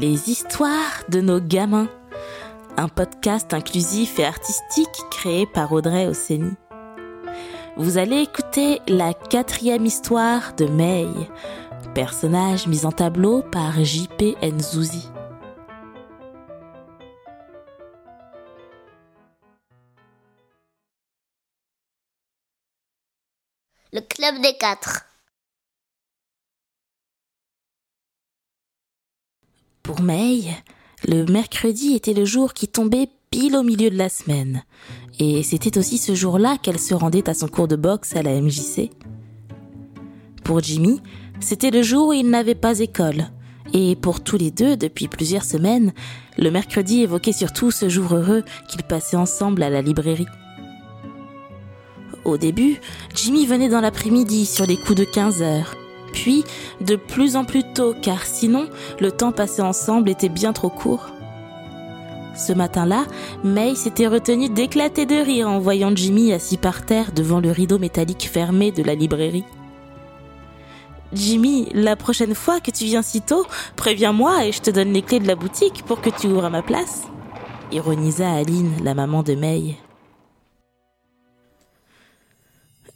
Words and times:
Les 0.00 0.28
histoires 0.28 1.04
de 1.08 1.20
nos 1.20 1.40
gamins. 1.40 1.88
Un 2.76 2.88
podcast 2.88 3.54
inclusif 3.54 4.18
et 4.18 4.24
artistique 4.24 4.88
créé 5.12 5.46
par 5.46 5.70
Audrey 5.70 6.08
Osseni. 6.08 6.50
Vous 7.76 7.96
allez 7.96 8.22
écouter 8.22 8.80
la 8.88 9.14
quatrième 9.14 9.86
histoire 9.86 10.56
de 10.56 10.66
May, 10.66 11.06
personnage 11.94 12.66
mis 12.66 12.84
en 12.84 12.90
tableau 12.90 13.42
par 13.42 13.84
J.P. 13.84 14.34
Nzouzi. 14.42 15.08
Le 23.92 24.00
club 24.00 24.42
des 24.42 24.56
quatre. 24.56 25.06
Pour 29.84 30.00
May, 30.00 30.44
le 31.06 31.26
mercredi 31.26 31.92
était 31.92 32.14
le 32.14 32.24
jour 32.24 32.54
qui 32.54 32.68
tombait 32.68 33.10
pile 33.30 33.54
au 33.54 33.62
milieu 33.62 33.90
de 33.90 33.98
la 33.98 34.08
semaine. 34.08 34.62
Et 35.18 35.42
c'était 35.42 35.76
aussi 35.76 35.98
ce 35.98 36.14
jour-là 36.14 36.56
qu'elle 36.56 36.78
se 36.78 36.94
rendait 36.94 37.28
à 37.28 37.34
son 37.34 37.48
cours 37.48 37.68
de 37.68 37.76
boxe 37.76 38.16
à 38.16 38.22
la 38.22 38.40
MJC. 38.40 38.90
Pour 40.42 40.60
Jimmy, 40.60 41.02
c'était 41.38 41.70
le 41.70 41.82
jour 41.82 42.08
où 42.08 42.12
il 42.14 42.30
n'avait 42.30 42.54
pas 42.54 42.78
école. 42.78 43.26
Et 43.74 43.94
pour 43.94 44.24
tous 44.24 44.38
les 44.38 44.50
deux, 44.50 44.78
depuis 44.78 45.06
plusieurs 45.06 45.44
semaines, 45.44 45.92
le 46.38 46.50
mercredi 46.50 47.02
évoquait 47.02 47.32
surtout 47.32 47.70
ce 47.70 47.90
jour 47.90 48.14
heureux 48.14 48.42
qu'ils 48.70 48.84
passaient 48.84 49.18
ensemble 49.18 49.62
à 49.62 49.68
la 49.68 49.82
librairie. 49.82 50.26
Au 52.24 52.38
début, 52.38 52.80
Jimmy 53.14 53.44
venait 53.44 53.68
dans 53.68 53.82
l'après-midi 53.82 54.46
sur 54.46 54.64
les 54.64 54.78
coups 54.78 55.00
de 55.00 55.04
15 55.04 55.42
heures 55.42 55.74
puis 56.14 56.44
de 56.80 56.96
plus 56.96 57.36
en 57.36 57.44
plus 57.44 57.64
tôt, 57.74 57.94
car 58.00 58.24
sinon 58.24 58.68
le 59.00 59.12
temps 59.12 59.32
passé 59.32 59.60
ensemble 59.60 60.08
était 60.08 60.30
bien 60.30 60.52
trop 60.52 60.70
court. 60.70 61.10
Ce 62.36 62.52
matin-là, 62.52 63.04
May 63.44 63.74
s'était 63.74 64.08
retenue 64.08 64.48
d'éclater 64.48 65.06
de 65.06 65.16
rire 65.16 65.48
en 65.48 65.58
voyant 65.58 65.94
Jimmy 65.94 66.32
assis 66.32 66.56
par 66.56 66.84
terre 66.84 67.12
devant 67.12 67.40
le 67.40 67.50
rideau 67.50 67.78
métallique 67.78 68.28
fermé 68.32 68.72
de 68.72 68.82
la 68.82 68.94
librairie. 68.94 69.44
Jimmy, 71.12 71.68
la 71.72 71.94
prochaine 71.94 72.34
fois 72.34 72.60
que 72.60 72.72
tu 72.72 72.84
viens 72.84 73.02
si 73.02 73.20
tôt, 73.20 73.46
préviens-moi 73.76 74.46
et 74.46 74.52
je 74.52 74.60
te 74.60 74.70
donne 74.70 74.92
les 74.92 75.02
clés 75.02 75.20
de 75.20 75.28
la 75.28 75.36
boutique 75.36 75.84
pour 75.86 76.00
que 76.00 76.10
tu 76.10 76.26
ouvres 76.26 76.46
à 76.46 76.50
ma 76.50 76.62
place. 76.62 77.02
Ironisa 77.70 78.32
Aline, 78.32 78.72
la 78.82 78.94
maman 78.94 79.22
de 79.22 79.34
May. 79.34 79.76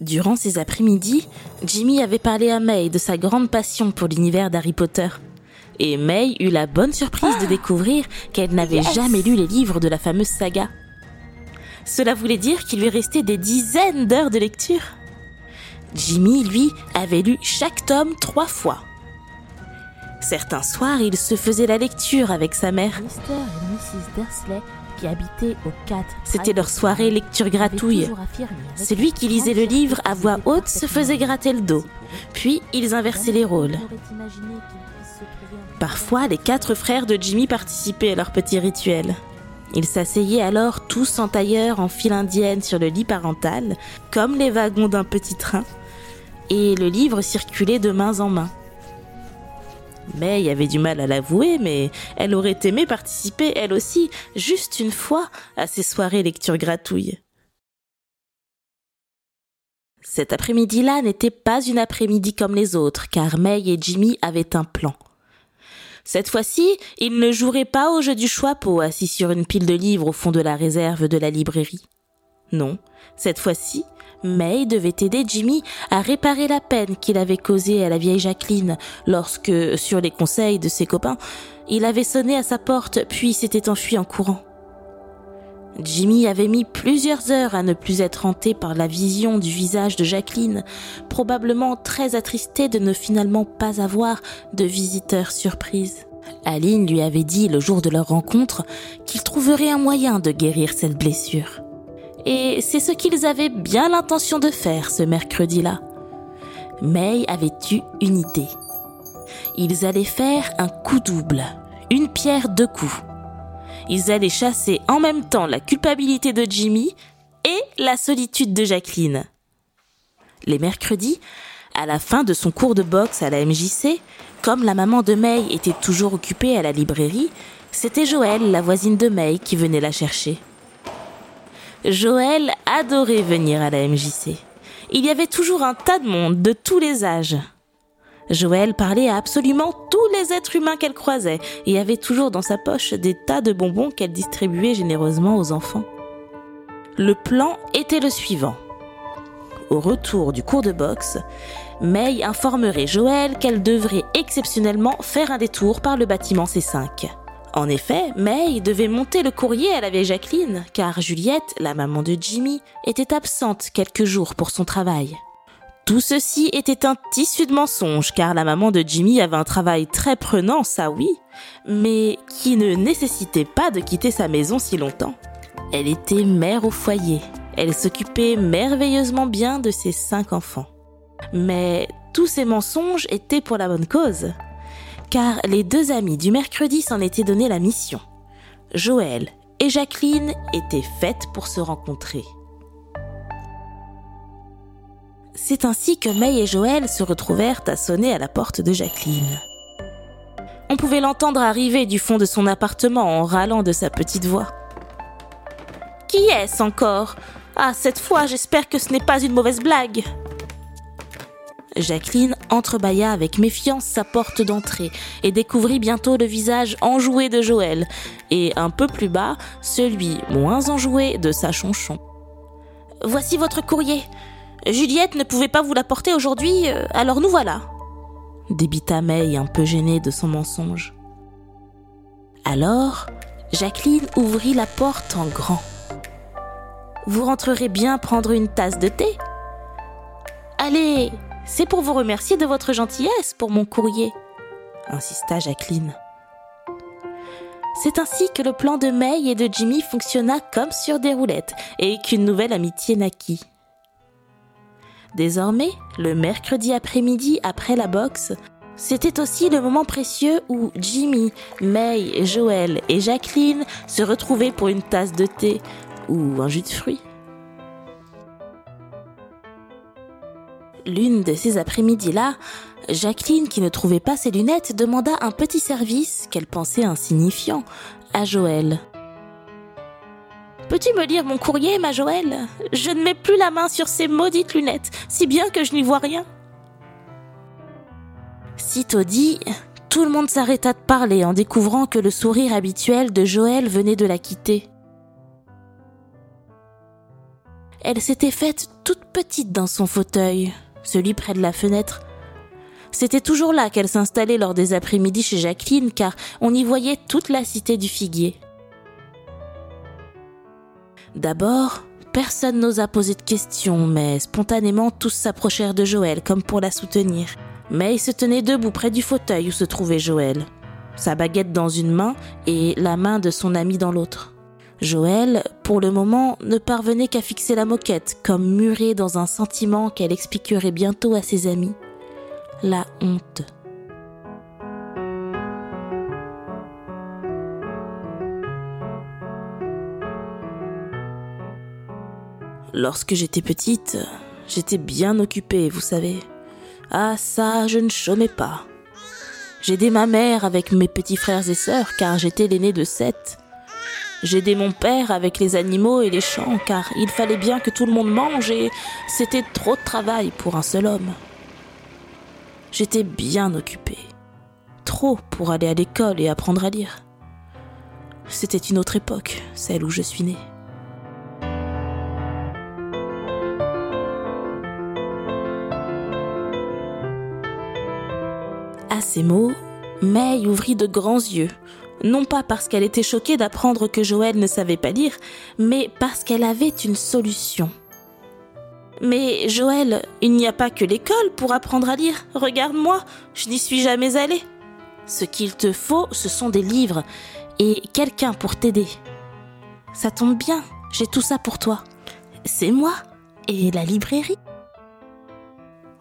Durant 0.01 0.37
ces 0.37 0.59
après-midi, 0.59 1.27
Jimmy 1.65 2.01
avait 2.01 2.21
parlé 2.21 2.51
à 2.51 2.61
May 2.61 2.89
de 2.89 2.99
sa 2.99 3.17
grande 3.17 3.51
passion 3.51 3.91
pour 3.91 4.07
l'univers 4.07 4.49
d'Harry 4.49 4.73
Potter. 4.73 5.09
Et 5.81 5.97
May 5.97 6.37
eut 6.39 6.51
la 6.51 6.69
bonne 6.69 6.93
surprise 6.93 7.37
de 7.41 7.47
découvrir 7.47 8.05
qu'elle 8.33 8.55
n'avait 8.55 8.83
jamais 8.83 9.23
lu 9.23 9.35
les 9.35 9.49
livres 9.49 9.81
de 9.81 9.89
la 9.89 9.99
fameuse 9.99 10.29
saga. 10.29 10.69
Cela 11.85 12.15
voulait 12.15 12.39
dire 12.39 12.65
qu'il 12.65 12.81
lui 12.81 12.89
restait 12.89 13.25
des 13.25 13.39
dizaines 13.39 14.07
d'heures 14.07 14.31
de 14.31 14.39
lecture. 14.39 14.83
Jimmy, 15.97 16.45
lui, 16.45 16.71
avait 16.95 17.23
lu 17.23 17.37
chaque 17.43 17.85
tome 17.85 18.15
trois 18.21 18.47
fois. 18.47 18.79
Certains 20.21 20.63
soirs, 20.63 21.01
il 21.01 21.17
se 21.17 21.37
faisait 21.37 21.67
la 21.67 21.79
lecture 21.79 22.31
avec 22.31 22.55
sa 22.55 22.73
mère. 22.73 23.01
Mr. 23.01 23.33
et 23.33 23.73
Mrs. 23.73 24.05
Dursley 24.17 24.63
qui 24.99 25.07
habitaient 25.07 25.57
au 25.65 25.71
4. 25.87 26.05
C'était 26.25 26.53
leur 26.53 26.69
soirée 26.69 27.11
lecture 27.11 27.49
gratouille. 27.49 28.09
Celui 28.77 29.13
qui 29.13 29.29
lisait 29.29 29.55
le 29.55 29.65
livre 29.65 30.01
à 30.05 30.15
voix 30.15 30.39
haute 30.45 30.69
se 30.69 30.87
faisait 30.87 31.19
gratter 31.19 31.53
le 31.53 31.61
dos. 31.61 31.85
Puis 32.33 32.63
ils 32.73 32.95
inversaient 32.95 33.33
les 33.33 33.45
rôles. 33.45 33.79
Parfois, 35.79 36.27
les 36.27 36.39
quatre 36.39 36.75
frères 36.75 37.07
de 37.07 37.17
Jimmy 37.21 37.47
participaient 37.47 38.13
à 38.13 38.17
leur 38.17 38.33
petit 38.33 38.59
rituel. 38.59 39.15
Ils 39.75 39.85
s'asseyaient 39.85 40.43
alors 40.43 40.87
tous 40.89 41.19
en 41.19 41.29
tailleur 41.29 41.79
en 41.79 41.89
file 41.89 42.15
indienne 42.15 42.63
sur 42.63 42.79
le 42.79 42.89
lit 42.89 43.05
parental, 43.05 43.77
comme 44.11 44.37
les 44.37 44.51
wagons 44.51 44.89
d'un 44.89 45.05
petit 45.05 45.35
train, 45.35 45.65
et 46.51 46.75
le 46.75 46.89
livre 46.89 47.21
circulait 47.21 47.79
de 47.79 47.91
main 47.91 48.19
en 48.21 48.31
main. 48.31 48.49
May 50.17 50.51
avait 50.51 50.67
du 50.67 50.79
mal 50.79 51.01
à 51.01 51.07
l'avouer, 51.07 51.59
mais 51.59 51.91
elle 52.17 52.35
aurait 52.35 52.59
aimé 52.65 52.87
participer, 52.87 53.53
elle 53.57 53.73
aussi, 53.73 54.11
juste 54.37 54.81
une 54.81 54.91
fois, 54.91 55.31
à 55.57 55.67
ces 55.67 55.83
soirées 55.83 56.23
lecture 56.23 56.57
gratouille. 56.57 57.19
Cet 60.03 60.33
après-midi-là 60.33 61.03
n'était 61.03 61.31
pas 61.31 61.61
une 61.61 61.79
après-midi 61.79 62.35
comme 62.35 62.55
les 62.55 62.77
autres, 62.77 63.09
car 63.11 63.39
May 63.39 63.61
et 63.69 63.77
Jimmy 63.81 64.19
avaient 64.23 64.57
un 64.57 64.65
plan. 64.65 64.95
Cette 66.05 66.31
fois-ci, 66.31 66.79
ils 66.97 67.19
ne 67.19 67.31
joueraient 67.33 67.67
pas 67.67 67.93
au 67.93 68.01
jeu 68.01 68.15
du 68.15 68.29
choix-peau 68.29 68.81
assis 68.81 69.07
sur 69.07 69.31
une 69.31 69.45
pile 69.45 69.67
de 69.67 69.75
livres 69.75 70.07
au 70.07 70.13
fond 70.13 70.31
de 70.31 70.41
la 70.41 70.57
réserve 70.57 71.07
de 71.07 71.19
la 71.19 71.29
librairie. 71.29 71.85
Non, 72.51 72.79
cette 73.17 73.39
fois-ci, 73.39 73.85
May 74.25 74.67
devait 74.67 74.95
aider 75.01 75.25
Jimmy 75.27 75.63
à 75.91 76.01
réparer 76.01 76.49
la 76.49 76.61
peine 76.61 76.97
qu'il 76.97 77.19
avait 77.19 77.37
causée 77.37 77.85
à 77.85 77.89
la 77.89 77.99
vieille 77.99 78.19
Jacqueline 78.19 78.77
lorsque, 79.07 79.53
sur 79.77 80.01
les 80.01 80.11
conseils 80.11 80.59
de 80.59 80.69
ses 80.69 80.87
copains, 80.87 81.19
il 81.69 81.85
avait 81.85 82.05
sonné 82.05 82.37
à 82.37 82.43
sa 82.43 82.59
porte 82.59 83.05
puis 83.09 83.33
s'était 83.33 83.69
enfui 83.69 83.99
en 83.99 84.05
courant. 84.05 84.43
Jimmy 85.83 86.27
avait 86.27 86.49
mis 86.49 86.65
plusieurs 86.65 87.31
heures 87.31 87.55
à 87.55 87.63
ne 87.63 87.73
plus 87.73 88.01
être 88.01 88.27
hanté 88.27 88.53
par 88.53 88.75
la 88.75 88.89
vision 88.89 89.39
du 89.39 89.51
visage 89.51 89.95
de 89.95 90.03
Jacqueline, 90.03 90.65
probablement 91.09 91.77
très 91.77 92.17
attristé 92.17 92.69
de 92.69 92.81
ne 92.81 92.93
finalement 92.93 93.45
pas 93.45 93.81
avoir 93.81 94.21
de 94.55 94.65
visiteur 94.65 95.31
surprise. 95.31 96.07
Aline 96.45 96.87
lui 96.87 97.01
avait 97.01 97.25
dit 97.25 97.49
le 97.49 97.61
jour 97.61 97.81
de 97.81 97.91
leur 97.91 98.09
rencontre 98.09 98.65
qu'il 99.07 99.23
trouverait 99.23 99.71
un 99.71 99.79
moyen 99.79 100.19
de 100.19 100.33
guérir 100.33 100.73
cette 100.73 100.99
blessure. 100.99 101.63
Et 102.27 102.61
c'est 102.61 102.81
ce 102.81 102.93
qu'ils 102.93 103.27
avaient 103.27 103.49
bien 103.49 103.89
l'intention 103.89 104.39
de 104.39 104.51
faire 104.51 104.91
ce 104.91 105.03
mercredi-là. 105.03 105.81
May 106.83 107.25
avait 107.29 107.51
eu 107.71 107.81
une 108.01 108.19
idée. 108.19 108.49
Ils 109.57 109.85
allaient 109.85 110.05
faire 110.05 110.53
un 110.59 110.69
coup 110.69 111.01
double, 111.01 111.45
une 111.91 112.09
pierre 112.09 112.49
deux 112.49 112.67
coups. 112.67 113.03
Ils 113.89 114.11
allaient 114.11 114.29
chasser 114.29 114.81
en 114.89 115.01
même 115.01 115.29
temps 115.29 115.47
la 115.47 115.61
culpabilité 115.61 116.33
de 116.33 116.47
Jimmy 116.49 116.95
et 117.45 117.83
la 117.83 117.97
solitude 117.97 118.53
de 118.53 118.65
Jacqueline. 118.65 119.25
Les 120.45 120.59
mercredis, 120.59 121.21
à 121.75 121.87
la 121.87 121.99
fin 121.99 122.25
de 122.25 122.35
son 122.35 122.51
cours 122.51 122.75
de 122.75 122.83
boxe 122.83 123.23
à 123.23 123.31
la 123.31 123.45
MJC, 123.45 124.01
comme 124.43 124.65
la 124.65 124.75
maman 124.75 125.03
de 125.03 125.15
May 125.15 125.53
était 125.53 125.75
toujours 125.81 126.15
occupée 126.15 126.57
à 126.57 126.63
la 126.63 126.73
librairie, 126.73 127.31
c'était 127.73 128.07
Joël, 128.07 128.51
la 128.51 128.63
voisine 128.63 128.97
de 128.97 129.09
May, 129.09 129.39
qui 129.39 129.57
venait 129.57 129.81
la 129.81 129.93
chercher. 129.93 130.39
Joël 131.85 132.53
adorait 132.67 133.23
venir 133.23 133.63
à 133.63 133.71
la 133.71 133.87
MJC. 133.87 134.37
Il 134.91 135.07
y 135.07 135.11
avait 135.11 135.29
toujours 135.29 135.63
un 135.63 135.75
tas 135.75 136.01
de 136.01 136.09
monde 136.09 136.43
de 136.43 136.53
tous 136.53 136.81
les 136.81 137.05
âges. 137.05 137.37
Joël 138.31 138.75
parlait 138.75 139.09
à 139.09 139.17
absolument 139.17 139.73
tous 139.91 140.09
les 140.13 140.33
êtres 140.33 140.57
humains 140.57 140.77
qu'elle 140.77 140.93
croisait 140.93 141.39
et 141.67 141.79
avait 141.79 141.97
toujours 141.97 142.33
dans 142.33 142.43
sa 142.43 142.59
poche 142.59 142.95
des 142.95 143.17
tas 143.27 143.41
de 143.41 143.53
bonbons 143.53 143.91
qu'elle 143.91 144.13
distribuait 144.13 144.75
généreusement 144.75 145.37
aux 145.37 145.53
enfants. 145.53 145.85
Le 146.97 147.15
plan 147.15 147.57
était 147.75 148.01
le 148.01 148.11
suivant. 148.11 148.57
Au 149.71 149.79
retour 149.79 150.33
du 150.33 150.43
cours 150.43 150.63
de 150.63 150.73
boxe, 150.73 151.19
May 151.81 152.25
informerait 152.25 152.89
Joël 152.89 153.39
qu'elle 153.39 153.63
devrait 153.63 154.05
exceptionnellement 154.15 154.97
faire 155.01 155.31
un 155.31 155.39
détour 155.39 155.81
par 155.81 155.97
le 155.97 156.07
bâtiment 156.07 156.45
C5. 156.45 157.09
En 157.55 157.69
effet, 157.69 158.13
May 158.17 158.61
devait 158.61 158.89
monter 158.89 159.23
le 159.23 159.31
courrier 159.31 159.73
à 159.73 159.81
la 159.81 159.91
vieille 159.91 160.05
Jacqueline, 160.05 160.65
car 160.73 161.01
Juliette, 161.01 161.55
la 161.59 161.75
maman 161.75 162.03
de 162.03 162.17
Jimmy, 162.21 162.61
était 162.87 163.15
absente 163.15 163.71
quelques 163.73 164.05
jours 164.05 164.35
pour 164.35 164.51
son 164.51 164.65
travail. 164.65 165.17
Tout 165.87 166.01
ceci 166.01 166.51
était 166.53 166.85
un 166.85 166.97
tissu 167.13 167.47
de 167.47 167.55
mensonges, 167.55 168.13
car 168.13 168.35
la 168.35 168.45
maman 168.45 168.71
de 168.71 168.85
Jimmy 168.87 169.23
avait 169.23 169.39
un 169.39 169.45
travail 169.45 169.87
très 169.87 170.17
prenant, 170.17 170.63
ça 170.63 170.91
oui, 170.91 171.09
mais 171.67 172.19
qui 172.29 172.59
ne 172.59 172.75
nécessitait 172.75 173.47
pas 173.47 173.71
de 173.71 173.81
quitter 173.81 174.11
sa 174.11 174.29
maison 174.29 174.59
si 174.59 174.77
longtemps. 174.77 175.15
Elle 175.73 175.89
était 175.89 176.25
mère 176.25 176.67
au 176.67 176.71
foyer. 176.71 177.21
Elle 177.57 177.75
s'occupait 177.75 178.37
merveilleusement 178.37 179.27
bien 179.27 179.59
de 179.59 179.71
ses 179.71 179.93
cinq 179.93 180.35
enfants. 180.35 180.67
Mais 181.33 181.89
tous 182.13 182.27
ces 182.27 182.45
mensonges 182.45 183.07
étaient 183.11 183.41
pour 183.41 183.57
la 183.57 183.69
bonne 183.69 183.87
cause 183.87 184.33
car 185.11 185.41
les 185.47 185.65
deux 185.65 185.91
amis 185.93 186.19
du 186.19 186.31
mercredi 186.31 186.83
s'en 186.83 187.01
étaient 187.01 187.25
donné 187.25 187.49
la 187.49 187.59
mission. 187.59 188.01
Joël 188.75 189.29
et 189.61 189.71
Jacqueline 189.71 190.35
étaient 190.53 190.85
faites 191.01 191.27
pour 191.33 191.47
se 191.47 191.61
rencontrer. 191.61 192.25
C'est 195.35 195.65
ainsi 195.65 195.99
que 195.99 196.09
May 196.09 196.41
et 196.41 196.47
Joël 196.47 196.89
se 196.89 197.03
retrouvèrent 197.03 197.63
à 197.67 197.77
sonner 197.77 198.13
à 198.13 198.19
la 198.19 198.29
porte 198.29 198.61
de 198.61 198.73
Jacqueline. 198.73 199.41
On 200.69 200.77
pouvait 200.77 201.01
l'entendre 201.01 201.41
arriver 201.41 201.87
du 201.87 201.99
fond 201.99 202.19
de 202.19 202.27
son 202.27 202.47
appartement 202.47 203.21
en 203.21 203.25
râlant 203.25 203.63
de 203.63 203.73
sa 203.73 203.89
petite 203.89 204.27
voix. 204.27 204.49
Qui 206.09 206.25
est-ce 206.27 206.63
encore? 206.63 207.17
Ah, 207.57 207.73
cette 207.73 207.99
fois, 207.99 208.27
j'espère 208.27 208.69
que 208.69 208.79
ce 208.79 208.93
n'est 208.93 209.01
pas 209.01 209.23
une 209.23 209.33
mauvaise 209.33 209.61
blague. 209.61 210.05
Jacqueline 211.79 212.35
entrebâilla 212.51 213.13
avec 213.13 213.39
méfiance 213.39 213.85
sa 213.85 214.05
porte 214.05 214.43
d'entrée 214.43 214.91
et 215.23 215.33
découvrit 215.33 215.79
bientôt 215.79 216.17
le 216.17 216.25
visage 216.25 216.77
enjoué 216.81 217.29
de 217.29 217.41
Joël 217.41 217.87
et 218.31 218.53
un 218.57 218.71
peu 218.71 218.87
plus 218.87 219.09
bas 219.09 219.37
celui 219.63 220.19
moins 220.31 220.69
enjoué 220.69 221.19
de 221.19 221.33
sa 221.33 221.53
chonchon. 221.53 221.99
Voici 223.05 223.37
votre 223.37 223.65
courrier. 223.65 224.03
Juliette 224.67 225.15
ne 225.15 225.25
pouvait 225.25 225.49
pas 225.49 225.63
vous 225.63 225.75
l'apporter 225.75 226.13
aujourd'hui, 226.15 226.69
euh, 226.69 226.85
alors 226.91 227.21
nous 227.21 227.29
voilà. 227.29 227.63
Débita 228.51 229.01
May 229.03 229.37
un 229.37 229.47
peu 229.47 229.65
gênée 229.65 230.01
de 230.01 230.11
son 230.11 230.27
mensonge. 230.27 230.95
Alors, 232.45 233.07
Jacqueline 233.53 234.07
ouvrit 234.17 234.55
la 234.55 234.67
porte 234.67 235.17
en 235.17 235.27
grand. 235.27 235.63
Vous 237.07 237.25
rentrerez 237.25 237.69
bien 237.69 237.99
prendre 237.99 238.33
une 238.33 238.49
tasse 238.49 238.79
de 238.79 238.89
thé? 238.89 239.17
Allez, 240.59 241.13
c'est 241.49 241.67
pour 241.67 241.81
vous 241.81 241.95
remercier 241.95 242.37
de 242.37 242.47
votre 242.47 242.73
gentillesse 242.73 243.35
pour 243.37 243.51
mon 243.51 243.65
courrier, 243.65 244.13
insista 244.89 245.41
Jacqueline. 245.41 245.95
C'est 247.83 247.99
ainsi 247.99 248.29
que 248.35 248.43
le 248.43 248.53
plan 248.53 248.77
de 248.77 248.89
May 248.89 249.23
et 249.25 249.35
de 249.35 249.49
Jimmy 249.51 249.81
fonctionna 249.81 250.41
comme 250.53 250.73
sur 250.73 251.01
des 251.01 251.15
roulettes 251.15 251.55
et 251.79 251.97
qu'une 252.05 252.25
nouvelle 252.25 252.53
amitié 252.53 252.97
naquit. 252.97 253.41
Désormais, 255.17 255.71
le 255.97 256.15
mercredi 256.15 256.73
après-midi 256.73 257.41
après 257.43 257.77
la 257.77 257.87
boxe, 257.87 258.33
c'était 258.77 259.19
aussi 259.19 259.49
le 259.49 259.61
moment 259.61 259.85
précieux 259.85 260.43
où 260.49 260.71
Jimmy, 260.77 261.33
May, 261.61 262.25
Joël 262.27 262.83
et 262.89 263.01
Jacqueline 263.01 263.65
se 263.87 264.03
retrouvaient 264.03 264.53
pour 264.53 264.69
une 264.69 264.83
tasse 264.83 265.13
de 265.13 265.27
thé 265.27 265.61
ou 266.09 266.43
un 266.43 266.49
jus 266.49 266.63
de 266.63 266.69
fruits. 266.69 267.01
L'une 270.89 271.23
de 271.23 271.35
ces 271.35 271.59
après-midi-là, 271.59 272.37
Jacqueline, 272.89 273.49
qui 273.49 273.61
ne 273.61 273.69
trouvait 273.69 274.01
pas 274.01 274.17
ses 274.17 274.31
lunettes, 274.31 274.75
demanda 274.75 275.11
un 275.21 275.33
petit 275.33 275.61
service 275.61 276.27
qu'elle 276.31 276.47
pensait 276.47 276.85
insignifiant 276.85 277.63
à 278.15 278.25
Joël. 278.25 278.81
Peux-tu 280.71 280.89
me 280.95 281.05
lire 281.05 281.25
mon 281.25 281.37
courrier, 281.37 281.79
ma 281.79 281.93
Joël? 281.93 282.47
Je 282.73 282.91
ne 282.91 283.03
mets 283.03 283.15
plus 283.15 283.37
la 283.37 283.51
main 283.51 283.69
sur 283.69 283.87
ces 283.87 284.09
maudites 284.09 284.55
lunettes, 284.55 284.91
si 285.11 285.27
bien 285.27 285.51
que 285.51 285.63
je 285.63 285.75
n'y 285.75 285.83
vois 285.83 285.99
rien. 285.99 286.25
Sitôt 288.57 289.05
dit, 289.05 289.39
tout 289.91 290.05
le 290.05 290.11
monde 290.11 290.31
s'arrêta 290.31 290.73
de 290.73 290.79
parler 290.79 291.23
en 291.23 291.35
découvrant 291.35 291.85
que 291.85 291.99
le 291.99 292.11
sourire 292.11 292.55
habituel 292.55 293.13
de 293.13 293.27
Joël 293.27 293.69
venait 293.69 293.97
de 293.97 294.07
la 294.07 294.17
quitter. 294.17 294.71
Elle 297.83 298.01
s'était 298.01 298.31
faite 298.31 298.71
toute 298.85 299.05
petite 299.13 299.53
dans 299.53 299.67
son 299.67 299.87
fauteuil, 299.87 300.53
celui 300.89 301.15
près 301.15 301.35
de 301.35 301.41
la 301.41 301.53
fenêtre. 301.53 302.01
C'était 302.91 303.21
toujours 303.21 303.53
là 303.53 303.71
qu'elle 303.71 303.89
s'installait 303.89 304.39
lors 304.39 304.55
des 304.55 304.73
après-midi 304.73 305.23
chez 305.23 305.37
Jacqueline, 305.37 305.93
car 305.93 306.15
on 306.41 306.55
y 306.55 306.65
voyait 306.65 306.99
toute 307.09 307.29
la 307.29 307.45
cité 307.45 307.77
du 307.77 307.89
figuier. 307.89 308.37
D'abord, 311.15 311.83
personne 312.13 312.61
n'osa 312.61 312.89
poser 312.89 313.15
de 313.15 313.23
questions, 313.23 313.87
mais 313.87 314.19
spontanément 314.19 314.91
tous 314.91 315.13
s'approchèrent 315.13 315.75
de 315.75 315.85
Joël 315.85 316.23
comme 316.23 316.43
pour 316.43 316.61
la 316.61 316.71
soutenir. 316.71 317.29
Mais 317.71 317.95
il 317.95 317.99
se 317.99 318.11
tenait 318.11 318.43
debout 318.43 318.71
près 318.71 318.91
du 318.91 319.03
fauteuil 319.03 319.49
où 319.49 319.53
se 319.53 319.65
trouvait 319.65 319.99
Joël, 319.99 320.47
sa 320.97 321.15
baguette 321.15 321.53
dans 321.53 321.69
une 321.69 321.93
main 321.93 322.17
et 322.47 322.75
la 322.79 322.97
main 322.97 323.19
de 323.19 323.31
son 323.31 323.55
ami 323.55 323.77
dans 323.77 323.93
l'autre. 323.93 324.33
Joël, 324.81 325.43
pour 325.65 325.81
le 325.81 325.91
moment, 325.91 326.39
ne 326.41 326.57
parvenait 326.57 327.09
qu'à 327.09 327.21
fixer 327.21 327.57
la 327.57 327.65
moquette, 327.65 328.19
comme 328.23 328.55
murée 328.55 328.95
dans 328.95 329.19
un 329.19 329.27
sentiment 329.27 329.91
qu'elle 329.91 330.13
expliquerait 330.13 330.71
bientôt 330.71 331.15
à 331.15 331.23
ses 331.23 331.49
amis. 331.49 331.73
La 332.63 332.87
honte. 333.01 333.43
Lorsque 342.73 343.15
j'étais 343.15 343.43
petite, 343.43 343.99
j'étais 344.47 344.79
bien 344.79 345.19
occupée, 345.19 345.69
vous 345.69 345.81
savez. 345.81 346.21
Ah 346.93 347.17
ça, 347.17 347.67
je 347.67 347.81
ne 347.81 347.89
chômais 347.89 348.29
pas. 348.29 348.65
J'aidais 349.61 349.91
ma 349.91 350.07
mère 350.07 350.45
avec 350.45 350.71
mes 350.71 350.87
petits 350.87 351.17
frères 351.17 351.49
et 351.51 351.55
sœurs 351.55 351.97
car 351.97 352.19
j'étais 352.19 352.47
l'aîné 352.47 352.73
de 352.73 352.85
sept. 352.85 353.39
J'aidais 354.25 354.57
mon 354.57 354.73
père 354.73 355.13
avec 355.13 355.39
les 355.39 355.55
animaux 355.55 356.03
et 356.03 356.11
les 356.11 356.21
champs, 356.21 356.59
car 356.67 356.91
il 356.97 357.09
fallait 357.09 357.37
bien 357.37 357.61
que 357.61 357.71
tout 357.71 357.87
le 357.87 357.93
monde 357.93 358.11
mange 358.11 358.51
et 358.51 358.71
c'était 359.07 359.45
trop 359.55 359.77
de 359.77 359.85
travail 359.85 360.33
pour 360.37 360.57
un 360.57 360.63
seul 360.63 360.87
homme. 360.87 361.13
J'étais 362.73 363.05
bien 363.05 363.55
occupée. 363.55 363.99
Trop 364.85 365.19
pour 365.31 365.53
aller 365.53 365.69
à 365.69 365.75
l'école 365.75 366.21
et 366.21 366.29
apprendre 366.29 366.65
à 366.65 366.71
lire. 366.71 367.05
C'était 368.27 368.59
une 368.59 368.79
autre 368.79 368.97
époque, 368.97 369.41
celle 369.55 369.85
où 369.85 369.91
je 369.91 370.03
suis 370.03 370.25
née. 370.25 370.37
À 378.91 379.01
ces 379.01 379.23
mots, 379.23 379.53
May 380.03 380.45
ouvrit 380.47 380.75
de 380.75 380.87
grands 380.87 381.17
yeux, 381.17 381.51
non 382.05 382.25
pas 382.25 382.43
parce 382.43 382.69
qu'elle 382.69 382.83
était 382.83 383.03
choquée 383.03 383.37
d'apprendre 383.37 383.89
que 383.89 384.03
Joël 384.03 384.39
ne 384.39 384.47
savait 384.47 384.77
pas 384.77 384.91
lire, 384.91 385.13
mais 385.59 385.91
parce 385.99 386.25
qu'elle 386.25 386.45
avait 386.45 386.69
une 386.69 386.97
solution. 386.97 387.71
Mais 389.01 389.49
Joël, 389.49 390.03
il 390.21 390.33
n'y 390.33 390.47
a 390.47 390.53
pas 390.53 390.71
que 390.71 390.85
l'école 390.85 391.31
pour 391.37 391.53
apprendre 391.53 391.89
à 391.89 391.97
lire. 391.97 392.27
Regarde-moi, 392.35 393.05
je 393.35 393.49
n'y 393.49 393.59
suis 393.59 393.81
jamais 393.81 394.17
allée. 394.17 394.43
Ce 395.07 395.25
qu'il 395.25 395.55
te 395.55 395.73
faut, 395.73 396.07
ce 396.11 396.29
sont 396.29 396.51
des 396.51 396.63
livres 396.63 397.05
et 397.59 397.83
quelqu'un 397.93 398.33
pour 398.33 398.57
t'aider. 398.57 398.87
Ça 399.95 400.11
tombe 400.11 400.37
bien, 400.37 400.63
j'ai 400.93 401.07
tout 401.07 401.23
ça 401.23 401.39
pour 401.39 401.59
toi. 401.59 401.83
C'est 402.45 402.71
moi 402.71 402.93
et 403.47 403.71
la 403.71 403.85
librairie. 403.85 404.39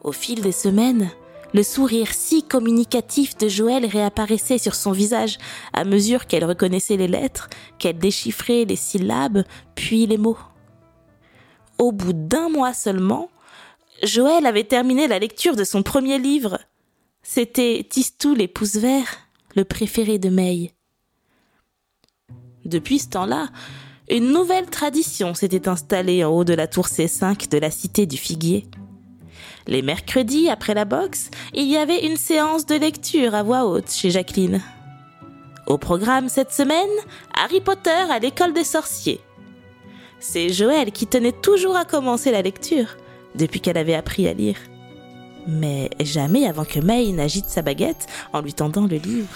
Au 0.03 0.11
fil 0.11 0.41
des 0.41 0.51
semaines, 0.51 1.09
le 1.57 1.63
sourire 1.63 2.13
si 2.13 2.43
communicatif 2.43 3.35
de 3.35 3.47
Joël 3.47 3.83
réapparaissait 3.83 4.59
sur 4.59 4.75
son 4.75 4.91
visage 4.91 5.39
à 5.73 5.85
mesure 5.85 6.27
qu'elle 6.27 6.45
reconnaissait 6.45 6.97
les 6.97 7.07
lettres, 7.07 7.49
qu'elle 7.79 7.97
déchiffrait 7.97 8.63
les 8.65 8.75
syllabes, 8.75 9.43
puis 9.73 10.05
les 10.05 10.19
mots. 10.19 10.37
Au 11.79 11.91
bout 11.91 12.13
d'un 12.13 12.49
mois 12.49 12.75
seulement, 12.75 13.31
Joël 14.03 14.45
avait 14.45 14.65
terminé 14.65 15.07
la 15.07 15.17
lecture 15.17 15.55
de 15.55 15.63
son 15.63 15.81
premier 15.81 16.19
livre. 16.19 16.59
C'était 17.23 17.83
Tistou 17.89 18.35
les 18.35 18.47
pouces 18.47 18.75
verts, 18.75 19.17
le 19.55 19.65
préféré 19.65 20.19
de 20.19 20.29
May. 20.29 20.75
Depuis 22.65 22.99
ce 22.99 23.09
temps-là, 23.09 23.49
une 24.11 24.31
nouvelle 24.31 24.67
tradition 24.67 25.33
s'était 25.33 25.67
installée 25.67 26.23
en 26.23 26.29
haut 26.29 26.43
de 26.43 26.53
la 26.53 26.67
tour 26.67 26.85
C5 26.85 27.49
de 27.49 27.57
la 27.57 27.71
cité 27.71 28.05
du 28.05 28.17
Figuier. 28.17 28.67
Les 29.67 29.81
mercredis, 29.81 30.49
après 30.49 30.73
la 30.73 30.85
boxe, 30.85 31.29
il 31.53 31.65
y 31.67 31.75
avait 31.75 32.05
une 32.05 32.15
séance 32.15 32.65
de 32.65 32.75
lecture 32.75 33.35
à 33.35 33.43
voix 33.43 33.65
haute 33.65 33.91
chez 33.91 34.09
Jacqueline. 34.09 34.61
Au 35.65 35.77
programme 35.77 36.29
cette 36.29 36.53
semaine, 36.53 36.89
Harry 37.37 37.59
Potter 37.59 37.89
à 38.09 38.19
l'école 38.19 38.53
des 38.53 38.63
sorciers. 38.63 39.19
C'est 40.19 40.49
Joël 40.49 40.93
qui 40.93 41.05
tenait 41.05 41.33
toujours 41.33 41.75
à 41.75 41.83
commencer 41.83 42.31
la 42.31 42.41
lecture, 42.41 42.95
depuis 43.35 43.59
qu'elle 43.59 43.77
avait 43.77 43.93
appris 43.93 44.27
à 44.29 44.33
lire. 44.33 44.57
Mais 45.47 45.89
jamais 45.99 46.47
avant 46.47 46.65
que 46.65 46.79
May 46.79 47.11
n'agite 47.11 47.49
sa 47.49 47.61
baguette 47.61 48.07
en 48.31 48.39
lui 48.39 48.53
tendant 48.53 48.87
le 48.87 48.97
livre. 48.97 49.27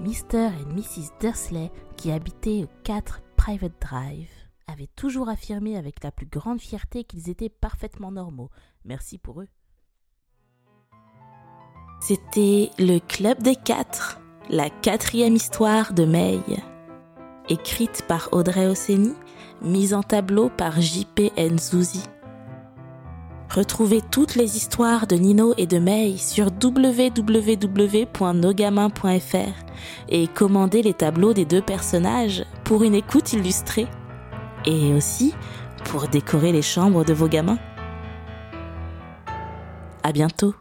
Mr. 0.00 0.50
et 0.60 0.74
Mrs. 0.74 1.10
Dursley, 1.20 1.70
qui 1.96 2.12
habitaient 2.12 2.64
au 2.64 2.68
4 2.84 3.20
Private 3.36 3.72
Drive, 3.80 4.39
avaient 4.66 4.90
toujours 4.96 5.28
affirmé 5.28 5.76
avec 5.76 6.02
la 6.02 6.12
plus 6.12 6.26
grande 6.26 6.60
fierté 6.60 7.04
qu'ils 7.04 7.28
étaient 7.28 7.48
parfaitement 7.48 8.12
normaux. 8.12 8.50
Merci 8.84 9.18
pour 9.18 9.40
eux. 9.40 9.48
C'était 12.00 12.70
le 12.78 12.98
Club 12.98 13.42
des 13.42 13.56
Quatre, 13.56 14.20
la 14.48 14.70
quatrième 14.70 15.36
histoire 15.36 15.92
de 15.92 16.04
May. 16.04 16.40
Écrite 17.48 18.04
par 18.08 18.28
Audrey 18.32 18.66
Osseni, 18.66 19.12
mise 19.60 19.92
en 19.92 20.02
tableau 20.02 20.48
par 20.48 20.80
J.P. 20.80 21.32
Nzouzi. 21.36 22.02
Retrouvez 23.50 24.00
toutes 24.00 24.36
les 24.36 24.56
histoires 24.56 25.06
de 25.08 25.16
Nino 25.16 25.54
et 25.58 25.66
de 25.66 25.78
May 25.78 26.16
sur 26.16 26.46
www.nogamin.fr 26.46 28.04
et 30.08 30.28
commandez 30.28 30.82
les 30.82 30.94
tableaux 30.94 31.32
des 31.32 31.44
deux 31.44 31.60
personnages 31.60 32.46
pour 32.64 32.84
une 32.84 32.94
écoute 32.94 33.32
illustrée 33.32 33.88
et 34.66 34.94
aussi 34.94 35.34
pour 35.84 36.08
décorer 36.08 36.52
les 36.52 36.62
chambres 36.62 37.04
de 37.04 37.12
vos 37.12 37.28
gamins. 37.28 37.58
À 40.02 40.12
bientôt. 40.12 40.54